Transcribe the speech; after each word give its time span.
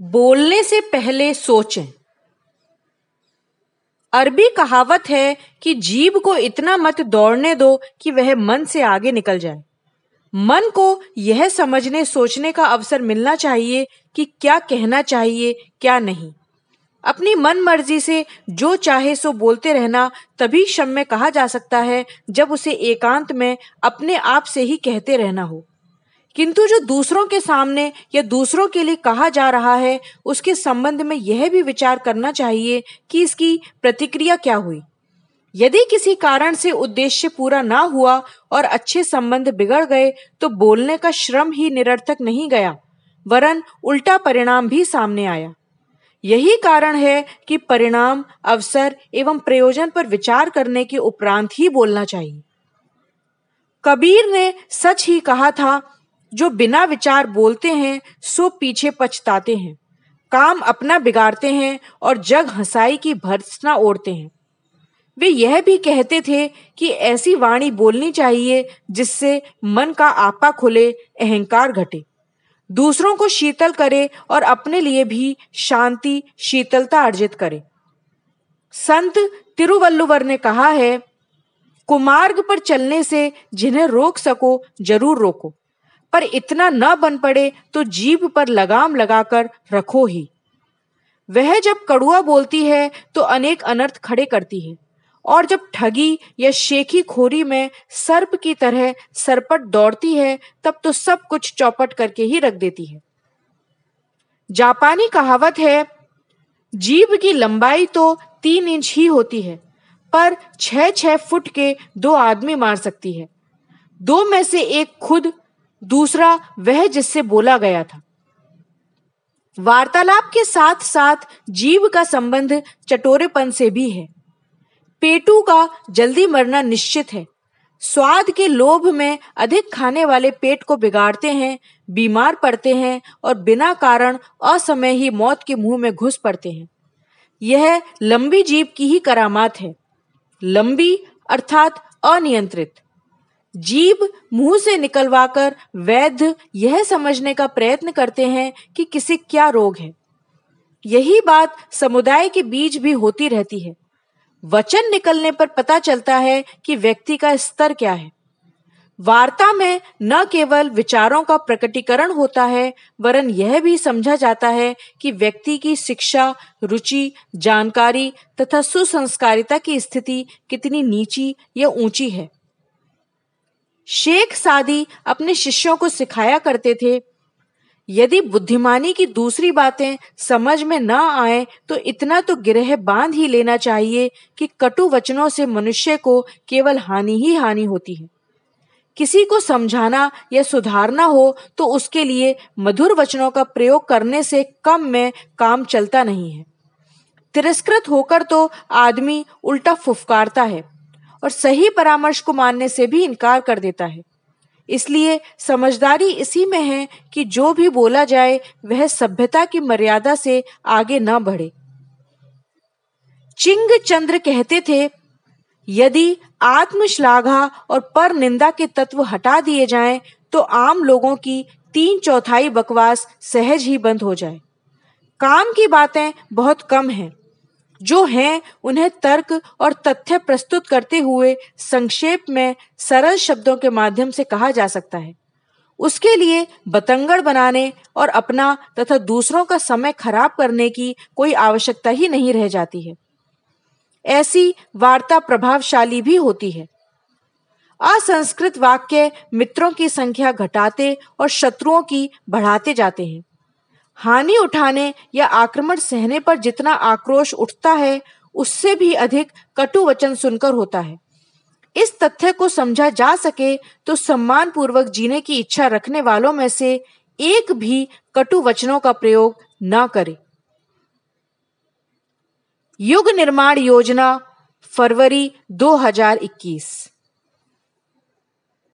बोलने 0.00 0.62
से 0.62 0.80
पहले 0.80 1.34
सोचें। 1.34 1.86
अरबी 4.12 4.48
कहावत 4.56 5.10
है 5.10 5.36
कि 5.62 5.74
जीव 5.74 6.18
को 6.18 6.36
इतना 6.36 6.76
मत 6.76 7.00
दौड़ने 7.00 7.54
दो 7.54 7.80
कि 8.00 8.10
वह 8.10 8.34
मन 8.34 8.64
से 8.64 8.82
आगे 8.82 9.12
निकल 9.12 9.38
जाए। 9.38 9.62
मन 10.34 10.70
को 10.74 11.02
यह 11.18 11.48
समझने, 11.48 12.04
सोचने 12.04 12.52
का 12.52 12.66
अवसर 12.66 13.02
मिलना 13.02 13.34
चाहिए 13.34 13.86
कि 14.14 14.24
क्या 14.24 14.58
कहना 14.58 15.02
चाहिए, 15.02 15.52
क्या 15.80 15.98
नहीं। 15.98 16.32
अपनी 17.04 17.34
मन 17.34 17.60
मर्ज़ी 17.60 18.00
से 18.00 18.26
जो 18.50 18.76
चाहे 18.76 19.16
सो 19.16 19.32
बोलते 19.32 19.72
रहना, 19.72 20.10
तभी 20.38 20.64
क्षम्य 20.64 21.04
कहा 21.04 21.30
जा 21.30 21.46
सकता 21.46 21.78
है 21.78 22.06
जब 22.30 22.52
उसे 22.52 22.72
एकांत 22.72 23.32
में 23.32 23.58
अपने 23.82 24.16
आप 24.16 24.44
से 24.44 24.62
ही 24.62 24.76
कहते 24.76 25.16
रहना 25.16 25.42
हो। 25.42 25.64
किंतु 26.36 26.66
जो 26.66 26.78
दूसरों 26.86 27.26
के 27.26 27.40
सामने 27.40 27.92
या 28.14 28.22
दूसरों 28.24 28.66
के 28.68 28.82
लिए 28.82 28.96
कहा 28.96 29.28
जा 29.28 29.48
रहा 29.50 29.74
है, 29.76 30.00
उसके 30.24 30.54
संबंध 30.54 31.02
में 31.02 31.16
यह 31.16 31.48
भी 31.48 31.62
विचार 31.62 31.98
करना 31.98 32.32
चाहिए 32.32 32.82
कि 33.10 33.22
इसकी 33.22 33.58
प्रतिक्रिया 33.82 34.36
क्या 34.38 34.56
हुई। 34.56 34.80
यदि 35.54 35.84
किसी 35.90 36.14
कारण 36.14 36.54
से 36.54 36.70
उद्देश्य 36.70 37.28
पूरा 37.28 37.60
ना 37.62 37.78
हुआ 37.80 38.16
और 38.52 38.64
अच्छे 38.66 39.04
संबंध 39.04 39.48
बिगड़ 39.54 39.84
गए 39.84 40.10
तो 40.40 40.48
बोलने 40.48 40.96
का 40.96 41.10
श्रम 41.10 41.52
ही 41.52 41.70
निरर्थक 41.70 42.16
नहीं 42.20 42.48
गया, 42.48 42.76
वरन 43.26 43.62
उल्टा 43.84 44.16
परिणाम 44.18 44.68
भी 44.68 44.84
सामने 44.84 45.24
आया। 45.26 45.52
यही 46.24 46.56
कारण 46.56 46.96
है 46.96 47.24
कि 47.48 47.56
परिणाम, 47.58 48.24
अवसर 48.44 48.96
एवं 49.14 49.38
प्रयोजन 49.38 49.90
पर 49.90 50.06
विचार 50.06 50.50
करने 50.50 50.84
के 50.84 50.96
उपरांत 50.98 51.50
ही 51.58 51.68
बोलना 51.68 52.04
चाहिए। 52.04 52.42
कबीर 53.84 54.26
ने 54.26 54.52
सच 54.70 55.06
ही 55.06 55.18
कहा 55.20 55.50
था 55.50 55.80
जो 56.36 56.50
बिना 56.50 56.84
विचार 56.84 57.26
बोलते 57.26 57.72
हैं, 57.72 58.00
सो 58.22 58.48
पीछे 58.48 58.90
पछताते 58.90 59.56
हैं। 59.56 59.76
काम 60.32 60.60
अपना 60.60 60.98
बिगाड़ते 60.98 61.52
हैं 61.52 61.78
और 62.02 62.18
जग 62.18 62.48
हंसाई 62.48 62.96
की 62.96 63.14
भर्सना 63.14 63.74
ओढ़ते 63.74 64.14
हैं। 64.14 64.30
वे 65.18 65.28
यह 65.28 65.60
भी 65.60 65.76
कहते 65.78 66.20
थे 66.20 66.48
कि 66.78 66.88
ऐसी 66.88 67.34
वाणी 67.34 67.70
बोलनी 67.70 68.12
चाहिए 68.12 68.68
जिससे 68.90 69.42
मन 69.64 69.92
का 69.92 70.08
आपा 70.08 70.50
खुले, 70.50 70.90
अहंकार 71.20 71.72
घटे। 71.72 72.04
दूसरों 72.70 73.16
को 73.16 73.28
शीतल 73.28 73.72
करे 73.72 74.08
और 74.30 74.42
अपने 74.42 74.80
लिए 74.80 75.04
भी 75.04 75.36
शांति, 75.54 76.22
शीतलता 76.38 77.02
अर्जित 77.02 77.34
करे। 77.34 77.62
संत 78.74 79.18
तिरुवल्लुवर 79.56 80.22
ने 80.22 80.36
कहा 80.36 80.68
है, 80.68 80.98
कुमार्ग 81.88 82.40
पर 82.40 82.58
चलने 82.58 83.02
से 83.02 83.32
जिन्हें 83.54 83.86
रोक 83.86 84.18
सको, 84.18 84.62
ज़रूर 84.82 85.18
रोको। 85.18 85.52
पर 86.12 86.22
इतना 86.24 86.68
न 86.68 86.94
बन 86.94 87.18
पड़े 87.18 87.50
तो 87.74 87.82
जीभ 87.84 88.26
पर 88.26 88.48
लगाम 88.48 88.94
लगाकर 88.96 89.50
रखो 89.72 90.06
ही। 90.06 90.28
वह 91.28 91.58
जब 91.60 91.84
कड़ुआ 91.88 92.20
बोलती 92.22 92.64
है 92.64 92.90
तो 93.14 93.20
अनेक 93.20 93.62
अनर्थ 93.64 93.96
खड़े 93.98 94.24
करती 94.24 94.60
है। 94.60 94.76
और 95.24 95.46
जब 95.46 95.60
ठगी 95.74 96.18
या 96.38 96.50
शेखी 96.50 97.00
खोरी 97.02 97.42
में 97.44 97.70
सर्प 97.90 98.34
की 98.34 98.54
तरह 98.54 98.94
सरपट 99.14 99.60
दौड़ती 99.66 100.14
है, 100.14 100.38
तब 100.64 100.78
तो 100.84 100.92
सब 100.92 101.20
कुछ 101.20 101.52
चौपट 101.54 101.92
करके 101.92 102.24
ही 102.24 102.38
रख 102.38 102.54
देती 102.54 102.84
है। 102.84 103.00
जापानी 104.50 105.08
कहावत 105.08 105.58
है 105.58 105.86
जीव 106.72 107.16
की 107.22 107.32
लंबाई 107.32 107.86
तो 107.86 108.14
तीन 108.42 108.68
इंच 108.68 108.92
ही 108.96 109.06
होती 109.06 109.40
है, 109.42 109.56
पर 110.12 110.36
छह 110.60 110.90
छह 110.90 111.16
फुट 111.16 111.48
के 111.48 111.76
दो 111.98 112.12
आदमी 112.14 112.54
मार 112.54 112.76
सकती 112.76 113.12
है। 113.12 113.26
दो 114.00 114.24
में 114.24 114.42
से 114.42 114.60
एक 114.60 114.92
खुद 115.02 115.32
दूसरा 115.84 116.40
वह 116.58 116.86
जिससे 116.86 117.22
बोला 117.22 117.58
गया 117.58 117.84
था। 117.84 118.02
वार्तालाप 119.58 120.24
के 120.24 120.44
साथ 120.44 120.74
साथ 120.74 121.16
जीव 121.50 121.88
का 121.88 122.04
संबंध 122.04 122.62
चटोरेपन 122.88 123.50
से 123.50 123.70
भी 123.70 123.90
है। 123.90 124.08
पेटू 125.00 125.42
का 125.42 125.68
जल्दी 125.90 126.26
मरना 126.26 126.62
निश्चित 126.62 127.12
है। 127.12 127.26
स्वाद 127.80 128.30
के 128.30 128.48
लोभ 128.48 128.86
में 128.86 129.18
अधिक 129.36 129.64
खाने 129.74 130.04
वाले 130.04 130.30
पेट 130.30 130.62
को 130.62 130.76
बिगाड़ते 130.76 131.32
हैं, 131.32 131.58
बीमार 131.90 132.34
पड़ते 132.34 132.76
हैं 132.76 133.02
और 133.24 133.34
बिना 133.34 133.74
कारण 133.74 134.18
असमय 134.44 134.90
ही 134.90 135.10
मौत 135.10 135.42
के 135.46 135.54
मुँह 135.54 135.78
में 135.78 135.94
घुस 135.94 136.16
पड़ते 136.16 136.50
हैं। 136.50 136.68
यह 137.42 137.82
लंबी 138.02 138.42
जीव 138.42 138.68
की 138.76 138.86
ही 138.88 138.98
करामात 138.98 139.60
है। 139.60 139.74
लंबी 140.42 140.96
अर्थात 141.30 141.90
अनियंत्रित। 142.02 142.74
जीव 143.56 144.08
मुँह 144.34 144.58
से 144.58 144.76
निकलवाकर 144.76 145.56
वैद्य 145.76 146.34
यह 146.54 146.82
समझने 146.82 147.34
का 147.34 147.46
प्रयत्न 147.46 147.90
करते 147.90 148.26
हैं 148.26 148.52
कि 148.76 148.84
किसी 148.84 149.16
क्या 149.16 149.48
रोग 149.48 149.78
है। 149.78 149.94
यही 150.86 151.20
बात 151.26 151.56
समुदाय 151.72 152.28
के 152.28 152.42
बीच 152.42 152.76
भी 152.76 152.92
होती 152.92 153.28
रहती 153.28 153.60
है। 153.60 153.74
वचन 154.44 154.90
निकलने 154.90 155.30
पर 155.30 155.46
पता 155.46 155.78
चलता 155.78 156.16
है 156.16 156.44
कि 156.64 156.76
व्यक्ति 156.76 157.16
का 157.16 157.36
स्तर 157.36 157.72
क्या 157.72 157.92
है। 157.92 158.12
वार्ता 159.00 159.52
में 159.52 159.80
न 160.02 160.24
केवल 160.24 160.70
विचारों 160.70 161.22
का 161.22 161.36
प्रकटीकरण 161.36 162.10
होता 162.10 162.44
है, 162.44 162.74
वरन 163.00 163.30
यह 163.30 163.60
भी 163.60 163.78
समझा 163.78 164.16
जाता 164.16 164.48
है 164.48 164.76
कि 165.00 165.12
व्यक्ति 165.12 165.58
की 165.58 165.76
शिक्षा, 165.76 166.34
रुचि, 166.64 167.12
जानकारी 167.36 168.12
तथा 168.40 168.62
सुसंस्कारिता 168.62 169.58
की 169.58 169.80
स्थिति 169.80 170.26
कितनी 170.50 170.82
नीची 170.82 171.36
या 171.56 171.68
ऊँची 171.68 172.10
है। 172.10 172.35
शेख 173.88 174.34
सादी 174.34 174.86
अपने 175.06 175.34
शिष्यों 175.34 175.76
को 175.76 175.88
सिखाया 175.88 176.38
करते 176.38 176.74
थे। 176.82 177.00
यदि 177.88 178.20
बुद्धिमानी 178.20 178.92
की 178.92 179.06
दूसरी 179.06 179.50
बातें 179.52 179.96
समझ 180.18 180.62
में 180.62 180.78
न 180.80 180.90
आए 180.90 181.46
तो 181.68 181.76
इतना 181.76 182.20
तो 182.20 182.36
गिरह 182.36 182.76
बाँध 182.76 183.14
ही 183.14 183.26
लेना 183.26 183.56
चाहिए 183.56 184.10
कि 184.38 184.48
कटु 184.60 184.88
वचनों 184.88 185.28
से 185.28 185.46
मनुष्य 185.46 185.96
को 185.96 186.20
केवल 186.48 186.78
हानि 186.78 187.14
ही 187.16 187.34
हानि 187.34 187.64
होती 187.64 187.94
है। 187.94 188.08
किसी 188.96 189.24
को 189.24 189.40
समझाना 189.40 190.10
या 190.32 190.42
सुधारना 190.42 191.04
हो 191.04 191.36
तो 191.58 191.66
उसके 191.66 192.04
लिए 192.04 192.36
मधुर 192.58 192.92
वचनों 192.92 193.30
का 193.30 193.42
प्रयोग 193.44 193.88
करने 193.88 194.22
से 194.22 194.42
कम 194.64 194.84
में 194.84 195.12
काम 195.38 195.64
चलता 195.64 196.04
नहीं 196.04 196.30
है। 196.32 196.44
तिरस्कृत 197.34 197.88
होकर 197.88 198.22
तो 198.22 198.50
आदमी 198.70 199.24
उल्टा 199.44 199.74
फुफकारता 199.74 200.42
है। 200.42 200.75
और 201.22 201.30
सही 201.30 201.70
परामर्श 201.70 202.20
को 202.20 202.32
मानने 202.32 202.68
से 202.68 202.86
भी 202.86 203.04
इनकार 203.04 203.40
कर 203.40 203.58
देता 203.58 203.86
है। 203.86 204.02
इसलिए 204.68 205.20
समझदारी 205.38 206.08
इसी 206.10 206.44
में 206.44 206.62
है 206.62 206.86
कि 207.12 207.24
जो 207.24 207.52
भी 207.52 207.68
बोला 207.68 208.04
जाए, 208.04 208.40
वह 208.64 208.86
सभ्यता 208.86 209.44
की 209.44 209.60
मर्यादा 209.60 210.14
से 210.14 210.42
आगे 210.66 210.98
न 210.98 211.18
बढ़े। 211.18 211.50
चिंग 213.38 213.78
चंद्र 213.86 214.18
कहते 214.18 214.60
थे, 214.68 214.90
यदि 215.68 216.16
आत्मश्लाघा 216.42 217.50
और 217.70 217.80
पर 217.94 218.12
निंदा 218.12 218.50
के 218.50 218.66
तत्व 218.66 219.02
हटा 219.02 219.40
दिए 219.40 219.66
जाएँ 219.66 220.00
तो 220.32 220.40
आम 220.40 220.82
लोगों 220.84 221.14
की 221.16 221.44
तीन 221.74 221.98
चौथाई 221.98 222.48
बकवास 222.48 223.06
सहज 223.20 223.62
ही 223.62 223.78
बंद 223.78 224.02
हो 224.02 224.14
जाए। 224.14 224.40
काम 225.20 225.52
की 225.52 225.66
बातें 225.66 226.12
बहुत 226.32 226.62
कम 226.62 226.90
हैं। 226.90 227.12
जो 227.82 228.04
हैं, 228.04 228.42
उन्हें 228.64 228.90
तर्क 228.90 229.40
और 229.60 229.72
तथ्य 229.72 230.18
प्रस्तुत 230.18 230.66
करते 230.66 230.98
हुए 230.98 231.36
संक्षेप 231.58 232.24
में 232.30 232.56
सरल 232.78 233.16
शब्दों 233.16 233.56
के 233.56 233.70
माध्यम 233.70 234.10
से 234.10 234.24
कहा 234.24 234.50
जा 234.50 234.66
सकता 234.66 234.98
है। 234.98 235.14
उसके 235.78 236.16
लिए 236.16 236.46
बतंगड़ 236.68 237.20
बनाने 237.20 237.72
और 237.96 238.08
अपना 238.08 238.56
तथा 238.78 238.98
दूसरों 238.98 239.44
का 239.44 239.58
समय 239.58 239.92
खराब 239.92 240.30
करने 240.30 240.70
की 240.70 240.96
कोई 241.16 241.32
आवश्यकता 241.32 241.90
ही 241.90 242.08
नहीं 242.08 242.32
रह 242.32 242.48
जाती 242.48 242.88
है। 242.88 242.94
ऐसी 244.06 244.54
वार्ता 244.76 245.18
प्रभावशाली 245.18 246.02
भी 246.02 246.16
होती 246.16 246.50
है। 246.50 246.66
असंस्कृत 247.80 248.58
वाक्य 248.58 249.12
मित्रों 249.34 249.72
की 249.72 249.88
संख्या 249.88 250.32
घटाते 250.32 250.98
और 251.20 251.28
शत्रुओं 251.28 251.82
की 251.82 252.10
बढ़ाते 252.30 252.74
जाते 252.74 253.06
हैं। 253.06 253.22
हानि 253.98 254.36
उठाने 254.36 254.92
या 255.14 255.26
आक्रमण 255.26 255.76
सहने 255.76 256.20
पर 256.20 256.38
जितना 256.38 256.72
आक्रोश 256.72 257.34
उठता 257.34 257.72
है, 257.72 258.00
उससे 258.34 258.74
भी 258.74 258.92
अधिक 258.94 259.32
कटु 259.56 259.84
वचन 259.86 260.14
सुनकर 260.14 260.54
होता 260.54 260.80
है। 260.80 260.98
इस 261.76 261.98
तथ्य 262.00 262.32
को 262.32 262.48
समझा 262.48 262.88
जा 262.90 263.14
सके 263.16 263.56
तो 263.86 263.94
सम्मान 263.96 264.50
पूर्वक 264.50 264.86
जीने 264.86 265.20
की 265.20 265.38
इच्छा 265.38 265.66
रखने 265.66 266.00
वालों 266.00 266.32
में 266.32 266.48
से 266.48 266.74
एक 267.20 267.52
भी 267.52 267.88
कटु 268.14 268.40
वचनों 268.42 268.78
का 268.80 268.92
प्रयोग 268.92 269.42
न 269.62 269.86
करे। 269.86 270.16
युग 272.80 273.08
निर्माण 273.08 273.58
योजना, 273.58 274.20
फरवरी 274.72 275.30
2021 275.50 276.92